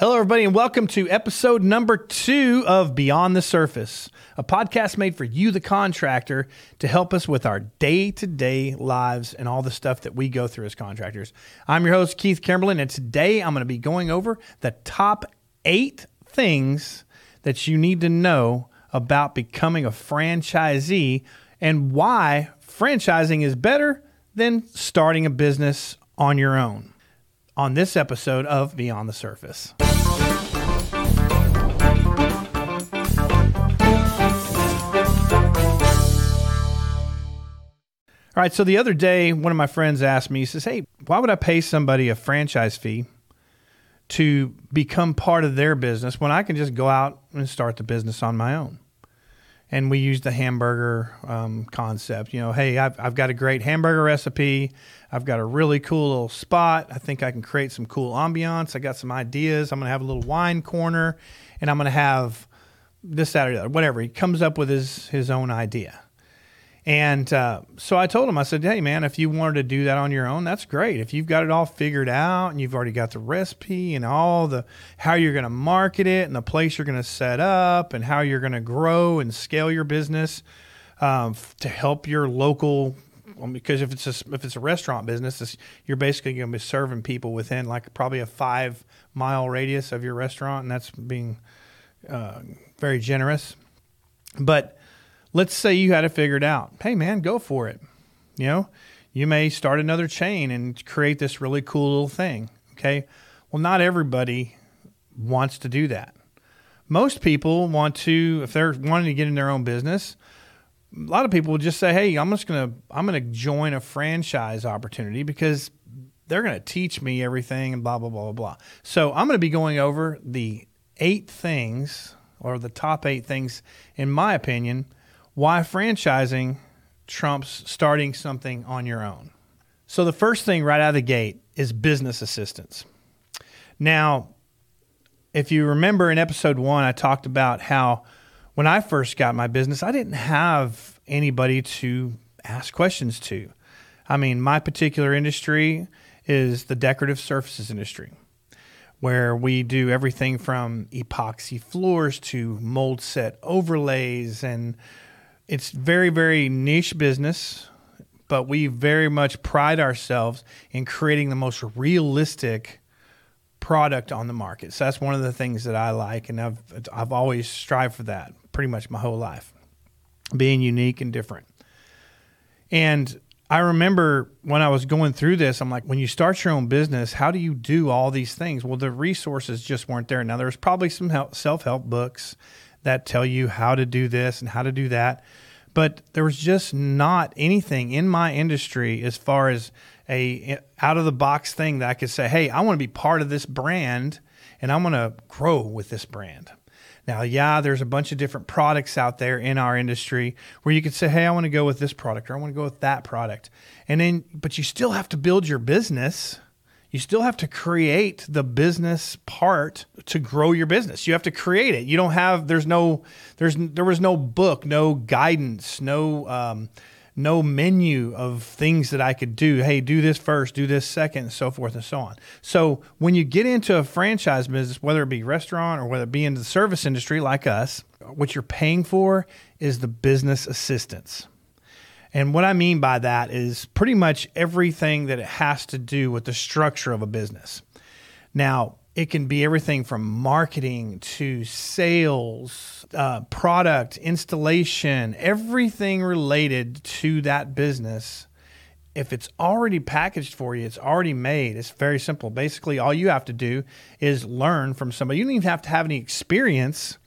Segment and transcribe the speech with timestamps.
[0.00, 5.16] Hello, everybody, and welcome to episode number two of Beyond the Surface, a podcast made
[5.16, 6.46] for you, the contractor,
[6.78, 10.28] to help us with our day to day lives and all the stuff that we
[10.28, 11.32] go through as contractors.
[11.66, 15.24] I'm your host, Keith Kimberlin, and today I'm going to be going over the top
[15.64, 17.04] eight things
[17.42, 21.24] that you need to know about becoming a franchisee
[21.60, 26.94] and why franchising is better than starting a business on your own
[27.56, 29.74] on this episode of Beyond the Surface.
[38.38, 40.86] All right, so the other day, one of my friends asked me, he says, Hey,
[41.08, 43.06] why would I pay somebody a franchise fee
[44.10, 47.82] to become part of their business when I can just go out and start the
[47.82, 48.78] business on my own?
[49.72, 52.32] And we used the hamburger um, concept.
[52.32, 54.70] You know, hey, I've, I've got a great hamburger recipe.
[55.10, 56.86] I've got a really cool little spot.
[56.92, 58.76] I think I can create some cool ambiance.
[58.76, 59.72] I got some ideas.
[59.72, 61.16] I'm going to have a little wine corner
[61.60, 62.46] and I'm going to have
[63.02, 64.00] this, that, or the other, whatever.
[64.00, 66.04] He comes up with his, his own idea.
[66.88, 69.84] And uh, so I told him, I said, hey, man, if you wanted to do
[69.84, 71.00] that on your own, that's great.
[71.00, 74.48] If you've got it all figured out and you've already got the recipe and all
[74.48, 74.64] the
[74.96, 78.02] how you're going to market it and the place you're going to set up and
[78.02, 80.42] how you're going to grow and scale your business
[81.02, 82.96] um, to help your local
[83.52, 87.02] because if it's a, if it's a restaurant business, you're basically going to be serving
[87.02, 91.36] people within like probably a five mile radius of your restaurant, and that's being
[92.08, 92.40] uh,
[92.78, 93.56] very generous.
[94.40, 94.77] But
[95.32, 96.72] let's say you had it figured out.
[96.82, 97.80] Hey, man, go for it.
[98.36, 98.68] You know,
[99.12, 102.50] you may start another chain and create this really cool little thing.
[102.72, 103.06] Okay.
[103.50, 104.56] Well, not everybody
[105.16, 106.14] wants to do that.
[106.88, 110.16] Most people want to, if they're wanting to get in their own business,
[110.96, 113.80] a lot of people will just say, "Hey, I'm just gonna I'm gonna join a
[113.80, 115.70] franchise opportunity because
[116.28, 119.50] they're gonna teach me everything and blah blah blah blah blah." So I'm gonna be
[119.50, 120.66] going over the
[120.98, 123.62] eight things or the top eight things,
[123.96, 124.86] in my opinion,
[125.38, 126.56] why franchising
[127.06, 129.30] trumps starting something on your own.
[129.86, 132.84] So, the first thing right out of the gate is business assistance.
[133.78, 134.30] Now,
[135.32, 138.02] if you remember in episode one, I talked about how
[138.54, 143.52] when I first got my business, I didn't have anybody to ask questions to.
[144.08, 145.86] I mean, my particular industry
[146.26, 148.10] is the decorative surfaces industry,
[148.98, 154.76] where we do everything from epoxy floors to mold set overlays and
[155.48, 157.68] it's very very niche business
[158.28, 162.80] but we very much pride ourselves in creating the most realistic
[163.60, 164.72] product on the market.
[164.72, 168.04] So that's one of the things that i like and i've i've always strived for
[168.04, 169.52] that pretty much my whole life
[170.36, 171.46] being unique and different.
[172.70, 173.20] And
[173.50, 176.66] i remember when i was going through this i'm like when you start your own
[176.66, 178.64] business how do you do all these things?
[178.64, 180.22] Well the resources just weren't there.
[180.22, 182.36] Now there's probably some self-help books
[182.82, 185.24] that tell you how to do this and how to do that.
[185.74, 189.70] But there was just not anything in my industry as far as
[190.08, 192.88] a out of the box thing that I could say, "Hey, I want to be
[192.88, 194.20] part of this brand
[194.60, 196.50] and I want to grow with this brand."
[197.06, 200.82] Now, yeah, there's a bunch of different products out there in our industry where you
[200.82, 202.64] could say, "Hey, I want to go with this product or I want to go
[202.64, 203.50] with that product."
[203.86, 206.40] And then but you still have to build your business
[206.90, 211.06] you still have to create the business part to grow your business.
[211.06, 211.86] You have to create it.
[211.86, 213.02] You don't have there's no
[213.36, 216.70] there's there was no book, no guidance, no um,
[217.14, 219.58] no menu of things that I could do.
[219.58, 222.16] Hey, do this first, do this second, and so forth and so on.
[222.40, 226.12] So when you get into a franchise business, whether it be restaurant or whether it
[226.12, 229.26] be in the service industry like us, what you're paying for
[229.58, 231.26] is the business assistance.
[232.18, 236.10] And what I mean by that is pretty much everything that it has to do
[236.10, 237.62] with the structure of a business.
[238.34, 247.22] Now, it can be everything from marketing to sales, uh, product, installation, everything related to
[247.22, 248.26] that business.
[248.96, 252.30] If it's already packaged for you, it's already made, it's very simple.
[252.30, 253.62] Basically, all you have to do
[254.00, 255.18] is learn from somebody.
[255.18, 256.98] You don't even have to have any experience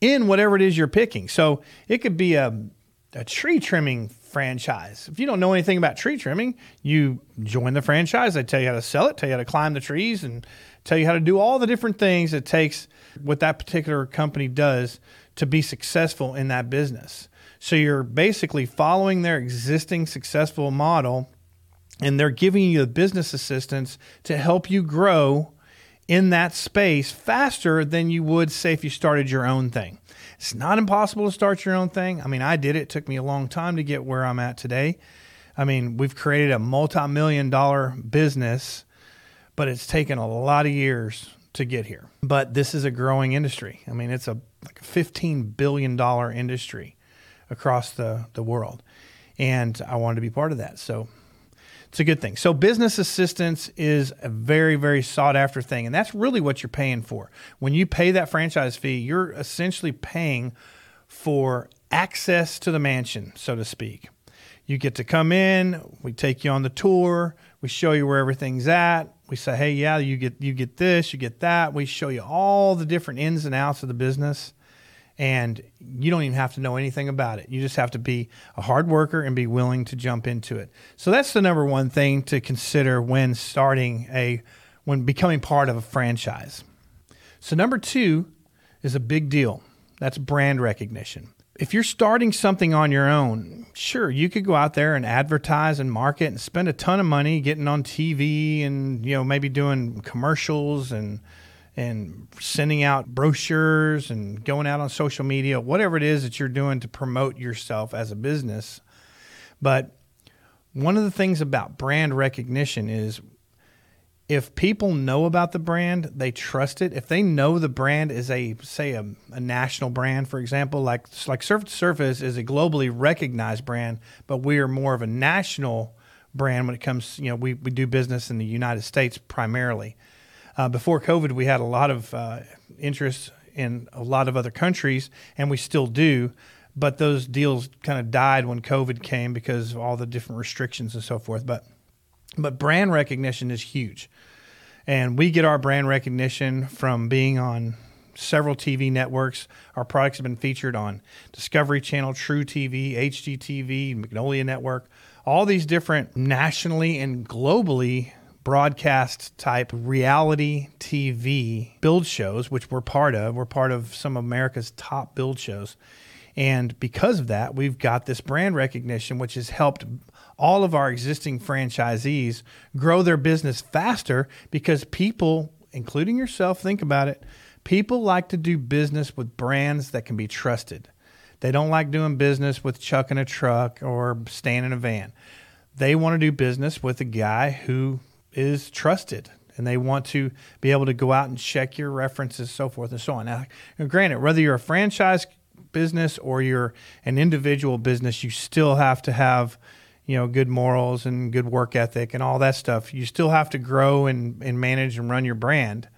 [0.00, 1.28] in whatever it is you're picking.
[1.28, 2.58] So it could be a,
[3.12, 5.08] a tree trimming franchise.
[5.10, 8.34] If you don't know anything about tree trimming, you join the franchise.
[8.34, 10.46] They tell you how to sell it, tell you how to climb the trees, and
[10.84, 12.88] tell you how to do all the different things it takes
[13.22, 15.00] what that particular company does
[15.36, 17.28] to be successful in that business.
[17.58, 21.30] So you're basically following their existing successful model
[22.00, 25.52] and they're giving you the business assistance to help you grow
[26.06, 29.98] in that space faster than you would say if you started your own thing.
[30.38, 32.22] It's not impossible to start your own thing.
[32.22, 32.82] I mean, I did it.
[32.82, 34.98] it took me a long time to get where I'm at today.
[35.56, 38.84] I mean, we've created a multi million dollar business,
[39.56, 42.06] but it's taken a lot of years to get here.
[42.22, 43.80] But this is a growing industry.
[43.88, 45.98] I mean, it's a like a $15 billion
[46.32, 46.96] industry
[47.50, 48.82] across the, the world.
[49.38, 50.78] And I wanted to be part of that.
[50.78, 51.08] So
[51.98, 52.36] it's a good thing.
[52.36, 55.84] So business assistance is a very, very sought after thing.
[55.84, 57.28] And that's really what you're paying for.
[57.58, 60.52] When you pay that franchise fee, you're essentially paying
[61.08, 64.10] for access to the mansion, so to speak.
[64.64, 68.18] You get to come in, we take you on the tour, we show you where
[68.18, 69.12] everything's at.
[69.28, 72.20] We say, "Hey, yeah, you get you get this, you get that." We show you
[72.20, 74.52] all the different ins and outs of the business
[75.18, 77.48] and you don't even have to know anything about it.
[77.48, 80.70] You just have to be a hard worker and be willing to jump into it.
[80.96, 84.42] So that's the number one thing to consider when starting a
[84.84, 86.64] when becoming part of a franchise.
[87.40, 88.26] So number 2
[88.82, 89.62] is a big deal.
[90.00, 91.28] That's brand recognition.
[91.58, 95.80] If you're starting something on your own, sure, you could go out there and advertise
[95.80, 99.48] and market and spend a ton of money getting on TV and you know maybe
[99.48, 101.18] doing commercials and
[101.78, 106.48] and sending out brochures and going out on social media, whatever it is that you're
[106.48, 108.80] doing to promote yourself as a business.
[109.62, 109.96] But
[110.72, 113.20] one of the things about brand recognition is
[114.28, 116.92] if people know about the brand, they trust it.
[116.94, 121.06] If they know the brand is a say a, a national brand, for example, like
[121.28, 125.96] like Surface Surface is a globally recognized brand, but we are more of a national
[126.34, 127.20] brand when it comes.
[127.20, 129.96] You know, we we do business in the United States primarily.
[130.58, 132.40] Uh, before COVID, we had a lot of uh,
[132.80, 135.08] interest in a lot of other countries,
[135.38, 136.32] and we still do.
[136.74, 140.94] But those deals kind of died when COVID came because of all the different restrictions
[140.94, 141.46] and so forth.
[141.46, 141.64] But
[142.36, 144.10] but brand recognition is huge,
[144.84, 147.76] and we get our brand recognition from being on
[148.16, 149.46] several TV networks.
[149.76, 154.90] Our products have been featured on Discovery Channel, truTV, HGTV, Magnolia Network,
[155.24, 158.12] all these different nationally and globally
[158.48, 163.34] broadcast type reality TV build shows, which we're part of.
[163.34, 165.76] We're part of some of America's top build shows.
[166.34, 169.84] And because of that, we've got this brand recognition, which has helped
[170.38, 172.42] all of our existing franchisees
[172.74, 177.22] grow their business faster because people, including yourself, think about it.
[177.64, 180.88] People like to do business with brands that can be trusted.
[181.40, 185.12] They don't like doing business with Chuck in a truck or Stan in a van.
[185.76, 188.00] They want to do business with a guy who
[188.32, 190.30] is trusted and they want to
[190.60, 193.26] be able to go out and check your references, so forth and so on.
[193.26, 193.44] Now,
[193.88, 195.26] granted, whether you're a franchise
[195.72, 196.72] business or you're
[197.04, 199.58] an individual business, you still have to have,
[200.06, 202.94] you know, good morals and good work ethic and all that stuff.
[202.94, 205.88] You still have to grow and, and manage and run your brand.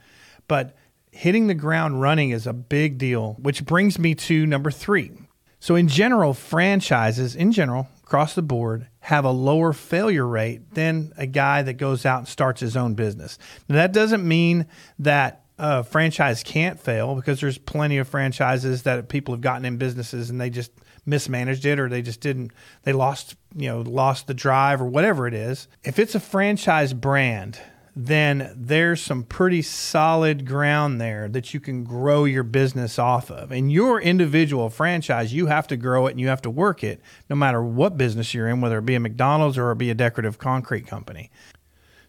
[0.48, 0.74] But
[1.12, 5.12] hitting the ground running is a big deal, which brings me to number three.
[5.60, 11.12] So, in general, franchises, in general, across the board have a lower failure rate than
[11.16, 13.38] a guy that goes out and starts his own business.
[13.68, 14.66] Now, that doesn't mean
[14.98, 19.76] that a franchise can't fail because there's plenty of franchises that people have gotten in
[19.76, 20.72] businesses and they just
[21.04, 22.52] mismanaged it or they just didn't
[22.84, 26.92] they lost you know lost the drive or whatever it is if it's a franchise
[26.92, 27.58] brand
[27.96, 33.50] then there's some pretty solid ground there that you can grow your business off of.
[33.50, 37.00] And your individual franchise, you have to grow it and you have to work it
[37.28, 39.94] no matter what business you're in, whether it be a McDonald's or it be a
[39.94, 41.31] decorative concrete company.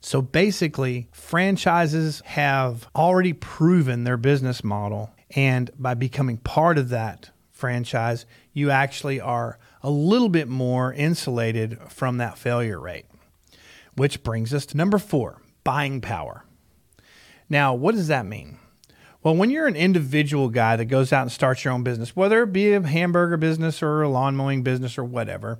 [0.01, 5.11] So basically, franchises have already proven their business model.
[5.35, 11.80] And by becoming part of that franchise, you actually are a little bit more insulated
[11.90, 13.06] from that failure rate.
[13.95, 16.45] Which brings us to number four buying power.
[17.49, 18.57] Now, what does that mean?
[19.23, 22.41] Well, when you're an individual guy that goes out and starts your own business, whether
[22.44, 25.59] it be a hamburger business or a lawn mowing business or whatever,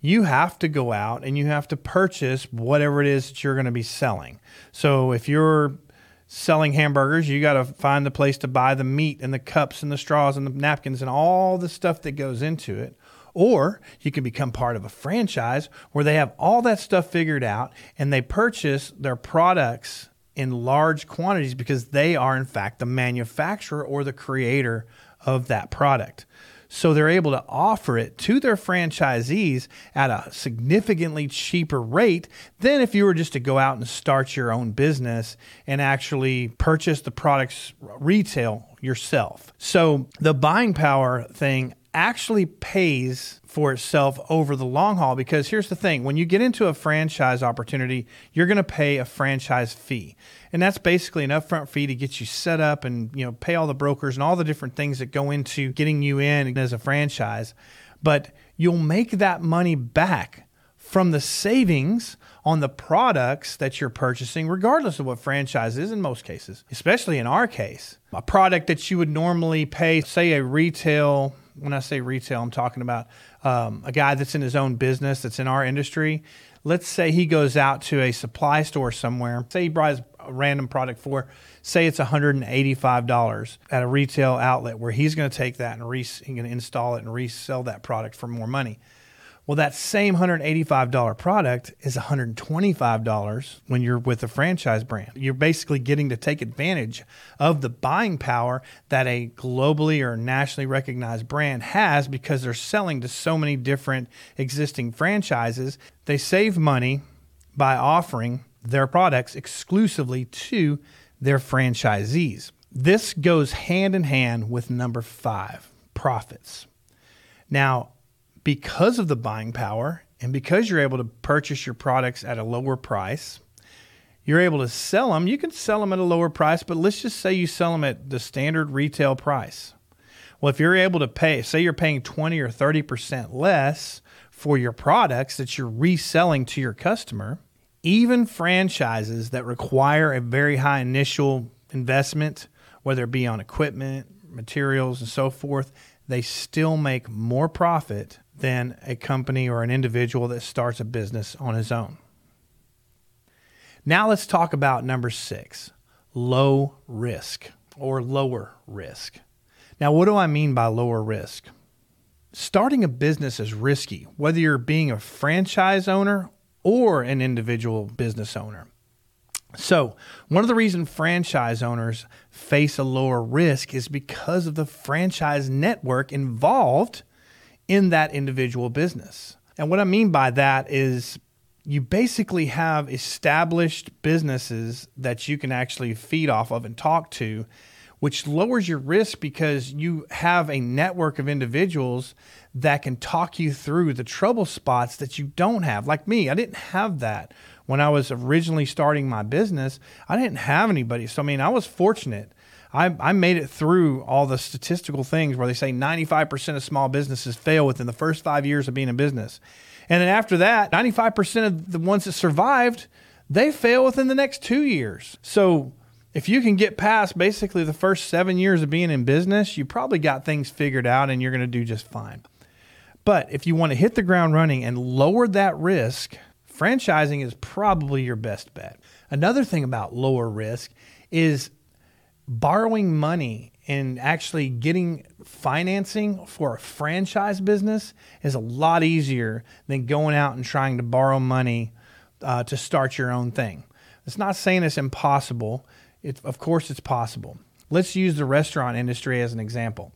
[0.00, 3.54] you have to go out and you have to purchase whatever it is that you're
[3.54, 4.40] going to be selling.
[4.72, 5.78] So if you're
[6.26, 9.82] selling hamburgers, you got to find the place to buy the meat and the cups
[9.82, 12.96] and the straws and the napkins and all the stuff that goes into it.
[13.38, 17.44] Or you can become part of a franchise where they have all that stuff figured
[17.44, 22.86] out and they purchase their products in large quantities because they are, in fact, the
[22.86, 24.86] manufacturer or the creator
[25.26, 26.24] of that product.
[26.70, 32.28] So they're able to offer it to their franchisees at a significantly cheaper rate
[32.60, 36.48] than if you were just to go out and start your own business and actually
[36.48, 39.52] purchase the products retail yourself.
[39.58, 45.70] So the buying power thing actually pays for itself over the long haul because here's
[45.70, 46.04] the thing.
[46.04, 50.14] When you get into a franchise opportunity you're going to pay a franchise fee.
[50.52, 53.54] And that's basically an upfront fee to get you set up and you know pay
[53.54, 56.74] all the brokers and all the different things that go into getting you in as
[56.74, 57.54] a franchise.
[58.02, 60.45] But you'll make that money back
[60.96, 66.00] from the savings on the products that you're purchasing, regardless of what franchise is in
[66.00, 67.98] most cases, especially in our case.
[68.14, 72.50] A product that you would normally pay, say, a retail, when I say retail, I'm
[72.50, 73.08] talking about
[73.44, 76.22] um, a guy that's in his own business that's in our industry.
[76.64, 80.66] Let's say he goes out to a supply store somewhere, say he buys a random
[80.66, 81.28] product for,
[81.60, 85.98] say it's $185 at a retail outlet where he's going to take that and re-
[85.98, 88.78] he's going to install it and resell that product for more money.
[89.46, 95.12] Well, that same $185 product is $125 when you're with a franchise brand.
[95.14, 97.04] You're basically getting to take advantage
[97.38, 103.00] of the buying power that a globally or nationally recognized brand has because they're selling
[103.02, 105.78] to so many different existing franchises.
[106.06, 107.02] They save money
[107.56, 110.80] by offering their products exclusively to
[111.20, 112.50] their franchisees.
[112.72, 116.66] This goes hand in hand with number five profits.
[117.48, 117.90] Now,
[118.46, 122.44] because of the buying power and because you're able to purchase your products at a
[122.44, 123.40] lower price,
[124.24, 125.26] you're able to sell them.
[125.26, 127.82] You can sell them at a lower price, but let's just say you sell them
[127.82, 129.74] at the standard retail price.
[130.40, 134.00] Well, if you're able to pay, say you're paying 20 or 30% less
[134.30, 137.40] for your products that you're reselling to your customer,
[137.82, 142.46] even franchises that require a very high initial investment,
[142.84, 145.72] whether it be on equipment, materials, and so forth,
[146.06, 151.36] they still make more profit than a company or an individual that starts a business
[151.36, 151.98] on his own.
[153.84, 155.70] Now let's talk about number six
[156.12, 159.18] low risk or lower risk.
[159.78, 161.44] Now, what do I mean by lower risk?
[162.32, 166.30] Starting a business is risky, whether you're being a franchise owner
[166.62, 168.66] or an individual business owner.
[169.56, 169.96] So,
[170.28, 175.48] one of the reasons franchise owners face a lower risk is because of the franchise
[175.48, 177.02] network involved
[177.68, 179.36] in that individual business.
[179.58, 181.18] And what I mean by that is
[181.64, 187.44] you basically have established businesses that you can actually feed off of and talk to,
[187.98, 192.14] which lowers your risk because you have a network of individuals
[192.54, 195.88] that can talk you through the trouble spots that you don't have.
[195.88, 199.80] Like me, I didn't have that when I was originally starting my business.
[200.08, 201.06] I didn't have anybody.
[201.06, 202.30] So, I mean, I was fortunate
[202.72, 206.88] I, I made it through all the statistical things where they say 95% of small
[206.88, 209.40] businesses fail within the first five years of being in business.
[209.88, 212.86] And then after that, 95% of the ones that survived,
[213.30, 215.16] they fail within the next two years.
[215.22, 215.72] So
[216.12, 219.64] if you can get past basically the first seven years of being in business, you
[219.64, 222.22] probably got things figured out and you're going to do just fine.
[223.04, 226.16] But if you want to hit the ground running and lower that risk,
[226.52, 228.80] franchising is probably your best bet.
[229.10, 230.72] Another thing about lower risk
[231.12, 231.50] is
[232.28, 239.86] borrowing money and actually getting financing for a franchise business is a lot easier than
[239.86, 241.72] going out and trying to borrow money
[242.22, 243.64] uh, to start your own thing.
[244.06, 245.66] It's not saying it's impossible.
[246.24, 247.38] Of course, it's possible.
[247.70, 249.92] Let's use the restaurant industry as an example.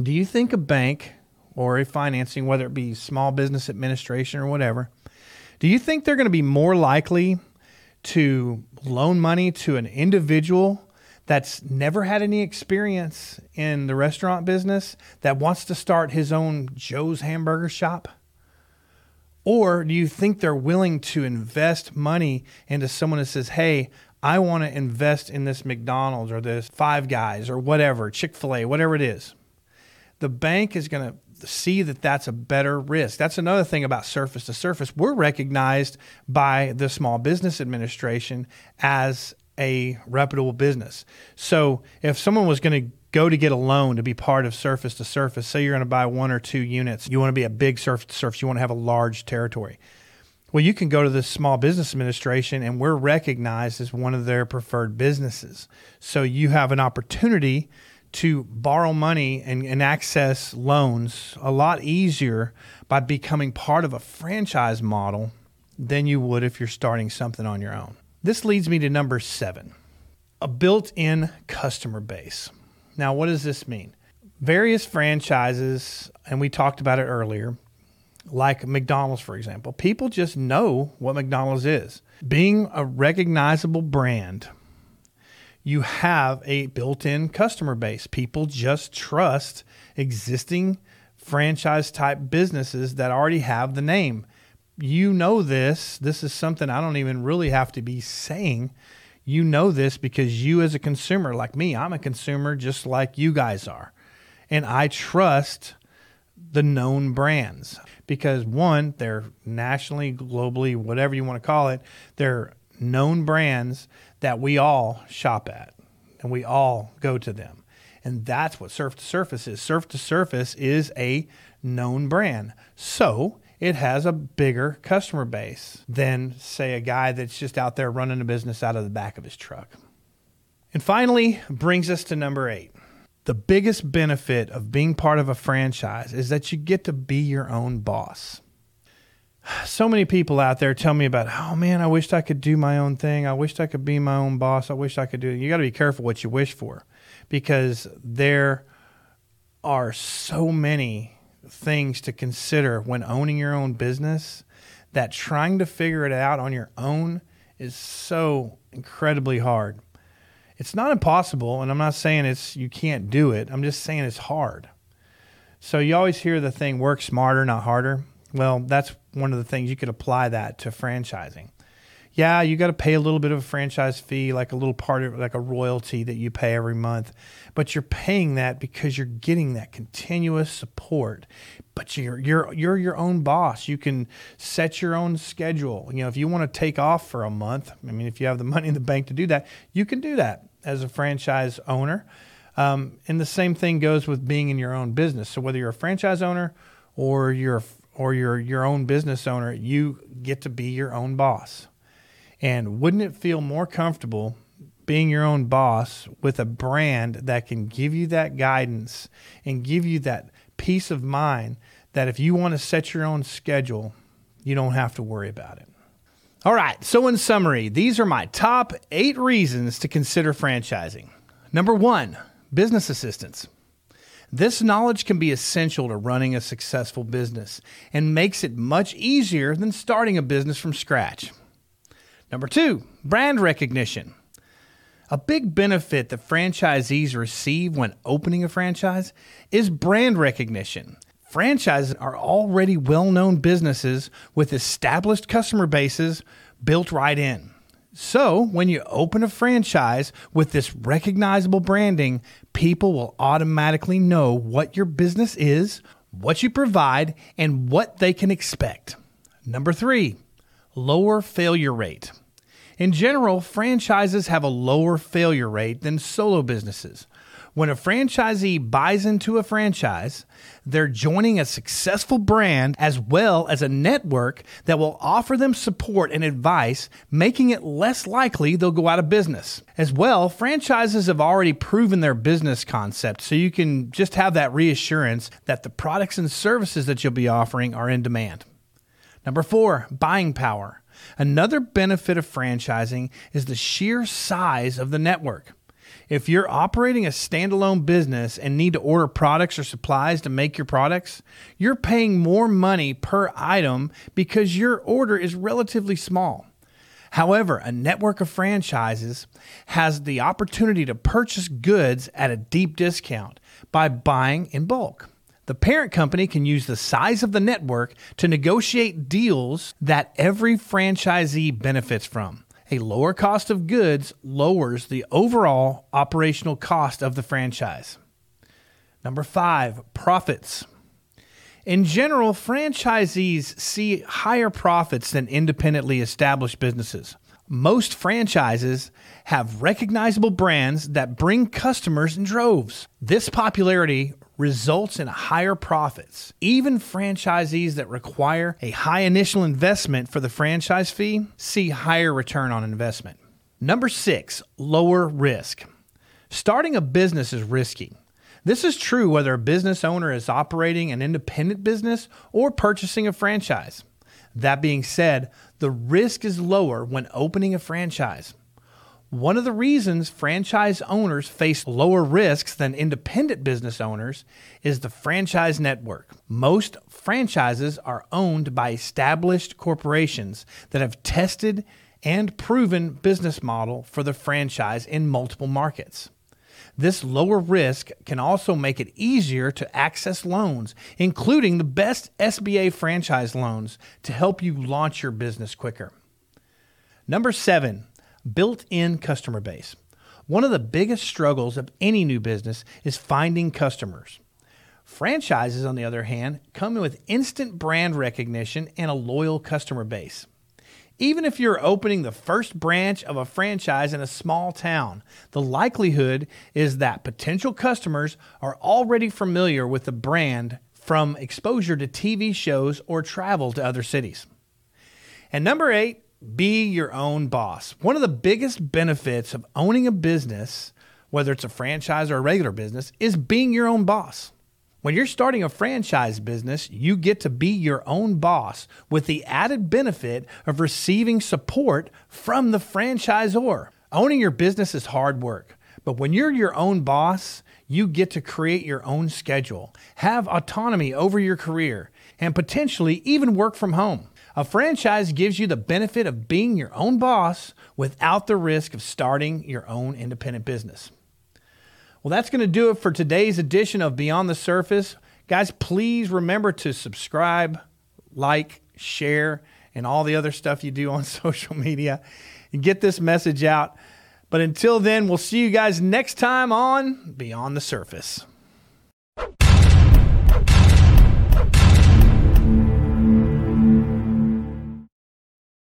[0.00, 1.12] Do you think a bank
[1.56, 4.90] or a financing, whether it be small business administration or whatever,
[5.58, 7.40] do you think they're going to be more likely
[8.04, 10.87] to loan money to an individual
[11.28, 16.70] that's never had any experience in the restaurant business that wants to start his own
[16.74, 18.08] Joe's hamburger shop?
[19.44, 23.90] Or do you think they're willing to invest money into someone that says, hey,
[24.22, 28.56] I want to invest in this McDonald's or this Five Guys or whatever, Chick fil
[28.56, 29.34] A, whatever it is?
[30.20, 33.18] The bank is going to see that that's a better risk.
[33.18, 34.96] That's another thing about surface to surface.
[34.96, 38.46] We're recognized by the Small Business Administration
[38.80, 41.04] as a reputable business.
[41.34, 44.54] So if someone was going to go to get a loan to be part of
[44.54, 47.34] surface to surface, say you're going to buy one or two units, you want to
[47.34, 49.78] be a big surface to surface, you want to have a large territory.
[50.50, 54.24] Well, you can go to the Small Business Administration and we're recognized as one of
[54.24, 55.68] their preferred businesses.
[56.00, 57.68] So you have an opportunity
[58.12, 62.54] to borrow money and, and access loans a lot easier
[62.88, 65.32] by becoming part of a franchise model
[65.78, 67.96] than you would if you're starting something on your own.
[68.22, 69.74] This leads me to number seven
[70.40, 72.50] a built in customer base.
[72.96, 73.94] Now, what does this mean?
[74.40, 77.56] Various franchises, and we talked about it earlier,
[78.30, 82.02] like McDonald's, for example, people just know what McDonald's is.
[82.26, 84.48] Being a recognizable brand,
[85.62, 88.06] you have a built in customer base.
[88.06, 89.64] People just trust
[89.96, 90.78] existing
[91.16, 94.24] franchise type businesses that already have the name
[94.78, 95.98] you know this.
[95.98, 98.70] This is something I don't even really have to be saying.
[99.24, 103.18] You know this because you, as a consumer, like me, I'm a consumer just like
[103.18, 103.92] you guys are.
[104.48, 105.74] And I trust
[106.52, 111.82] the known brands because one, they're nationally, globally, whatever you want to call it,
[112.16, 113.88] they're known brands
[114.20, 115.74] that we all shop at
[116.20, 117.64] and we all go to them.
[118.04, 119.60] And that's what Surface to Surface is.
[119.60, 121.28] Surface to Surface is a
[121.62, 122.54] known brand.
[122.76, 127.90] So it has a bigger customer base than, say, a guy that's just out there
[127.90, 129.72] running a business out of the back of his truck.
[130.72, 132.72] And finally, brings us to number eight.
[133.24, 137.16] The biggest benefit of being part of a franchise is that you get to be
[137.16, 138.40] your own boss.
[139.64, 142.56] So many people out there tell me about, oh man, I wished I could do
[142.58, 143.26] my own thing.
[143.26, 144.70] I wished I could be my own boss.
[144.70, 145.38] I wish I could do it.
[145.38, 146.84] You got to be careful what you wish for
[147.30, 148.66] because there
[149.64, 151.17] are so many
[151.50, 154.44] things to consider when owning your own business
[154.92, 157.20] that trying to figure it out on your own
[157.58, 159.80] is so incredibly hard.
[160.56, 163.48] It's not impossible, and I'm not saying it's you can't do it.
[163.50, 164.68] I'm just saying it's hard.
[165.60, 168.04] So you always hear the thing work smarter, not harder.
[168.32, 171.50] Well, that's one of the things you could apply that to franchising
[172.18, 174.74] yeah, you got to pay a little bit of a franchise fee, like a little
[174.74, 177.12] part of like a royalty that you pay every month.
[177.54, 181.26] But you're paying that because you're getting that continuous support.
[181.76, 183.68] But you're you're you're your own boss.
[183.68, 185.88] You can set your own schedule.
[185.92, 188.26] You know, if you want to take off for a month, I mean, if you
[188.26, 190.88] have the money in the bank to do that, you can do that as a
[190.88, 192.04] franchise owner.
[192.56, 195.28] Um, and the same thing goes with being in your own business.
[195.28, 196.52] So whether you're a franchise owner
[196.96, 197.62] or you're
[197.94, 201.68] or you're your own business owner, you get to be your own boss.
[202.40, 204.36] And wouldn't it feel more comfortable
[204.86, 209.08] being your own boss with a brand that can give you that guidance
[209.44, 211.56] and give you that peace of mind
[211.92, 213.92] that if you want to set your own schedule,
[214.44, 215.68] you don't have to worry about it.
[216.44, 221.10] All right, so in summary, these are my top eight reasons to consider franchising.
[221.52, 222.16] Number one,
[222.54, 223.48] business assistance.
[224.32, 227.60] This knowledge can be essential to running a successful business
[227.92, 231.32] and makes it much easier than starting a business from scratch.
[232.30, 234.14] Number two, brand recognition.
[235.10, 239.14] A big benefit that franchisees receive when opening a franchise
[239.50, 240.98] is brand recognition.
[241.30, 246.22] Franchises are already well known businesses with established customer bases
[246.62, 247.50] built right in.
[247.94, 254.76] So, when you open a franchise with this recognizable branding, people will automatically know what
[254.76, 258.96] your business is, what you provide, and what they can expect.
[259.44, 260.16] Number three,
[260.74, 262.12] lower failure rate.
[262.78, 267.08] In general, franchises have a lower failure rate than solo businesses.
[267.54, 270.24] When a franchisee buys into a franchise,
[270.64, 276.12] they're joining a successful brand as well as a network that will offer them support
[276.12, 279.60] and advice, making it less likely they'll go out of business.
[279.76, 284.54] As well, franchises have already proven their business concept, so you can just have that
[284.54, 288.44] reassurance that the products and services that you'll be offering are in demand.
[289.24, 290.82] Number four, buying power.
[291.16, 295.52] Another benefit of franchising is the sheer size of the network.
[296.08, 300.56] If you're operating a standalone business and need to order products or supplies to make
[300.56, 301.22] your products,
[301.58, 306.46] you're paying more money per item because your order is relatively small.
[307.12, 309.26] However, a network of franchises
[309.66, 313.40] has the opportunity to purchase goods at a deep discount
[313.72, 315.08] by buying in bulk.
[315.48, 320.58] The parent company can use the size of the network to negotiate deals that every
[320.58, 322.44] franchisee benefits from.
[322.70, 327.96] A lower cost of goods lowers the overall operational cost of the franchise.
[329.02, 330.66] Number five, profits.
[331.64, 337.16] In general, franchisees see higher profits than independently established businesses.
[337.48, 338.90] Most franchises
[339.24, 342.86] have recognizable brands that bring customers in droves.
[343.00, 346.32] This popularity results in higher profits.
[346.40, 352.52] Even franchisees that require a high initial investment for the franchise fee see higher return
[352.52, 353.18] on investment.
[353.60, 355.64] Number six, lower risk.
[356.30, 357.96] Starting a business is risky.
[358.44, 363.12] This is true whether a business owner is operating an independent business or purchasing a
[363.12, 363.82] franchise.
[364.34, 368.34] That being said, the risk is lower when opening a franchise.
[369.10, 374.26] One of the reasons franchise owners face lower risks than independent business owners
[374.62, 376.10] is the franchise network.
[376.28, 381.64] Most franchises are owned by established corporations that have tested
[382.02, 386.10] and proven business model for the franchise in multiple markets.
[386.76, 392.74] This lower risk can also make it easier to access loans, including the best SBA
[392.74, 395.92] franchise loans, to help you launch your business quicker.
[397.08, 397.86] Number seven,
[398.32, 399.76] built in customer base.
[400.26, 404.20] One of the biggest struggles of any new business is finding customers.
[404.84, 410.26] Franchises, on the other hand, come with instant brand recognition and a loyal customer base.
[410.98, 415.40] Even if you're opening the first branch of a franchise in a small town, the
[415.40, 422.34] likelihood is that potential customers are already familiar with the brand from exposure to TV
[422.34, 424.26] shows or travel to other cities.
[425.30, 426.02] And number eight,
[426.34, 427.74] be your own boss.
[427.80, 430.72] One of the biggest benefits of owning a business,
[431.10, 434.32] whether it's a franchise or a regular business, is being your own boss.
[434.80, 439.24] When you're starting a franchise business, you get to be your own boss with the
[439.24, 443.68] added benefit of receiving support from the franchisor.
[443.90, 448.20] Owning your business is hard work, but when you're your own boss, you get to
[448.20, 454.08] create your own schedule, have autonomy over your career, and potentially even work from home.
[454.38, 458.80] A franchise gives you the benefit of being your own boss without the risk of
[458.80, 460.92] starting your own independent business.
[462.04, 464.94] Well, that's going to do it for today's edition of Beyond the Surface.
[465.26, 467.58] Guys, please remember to subscribe,
[468.14, 469.42] like, share,
[469.74, 472.00] and all the other stuff you do on social media
[472.52, 473.76] and get this message out.
[474.30, 478.24] But until then, we'll see you guys next time on Beyond the Surface.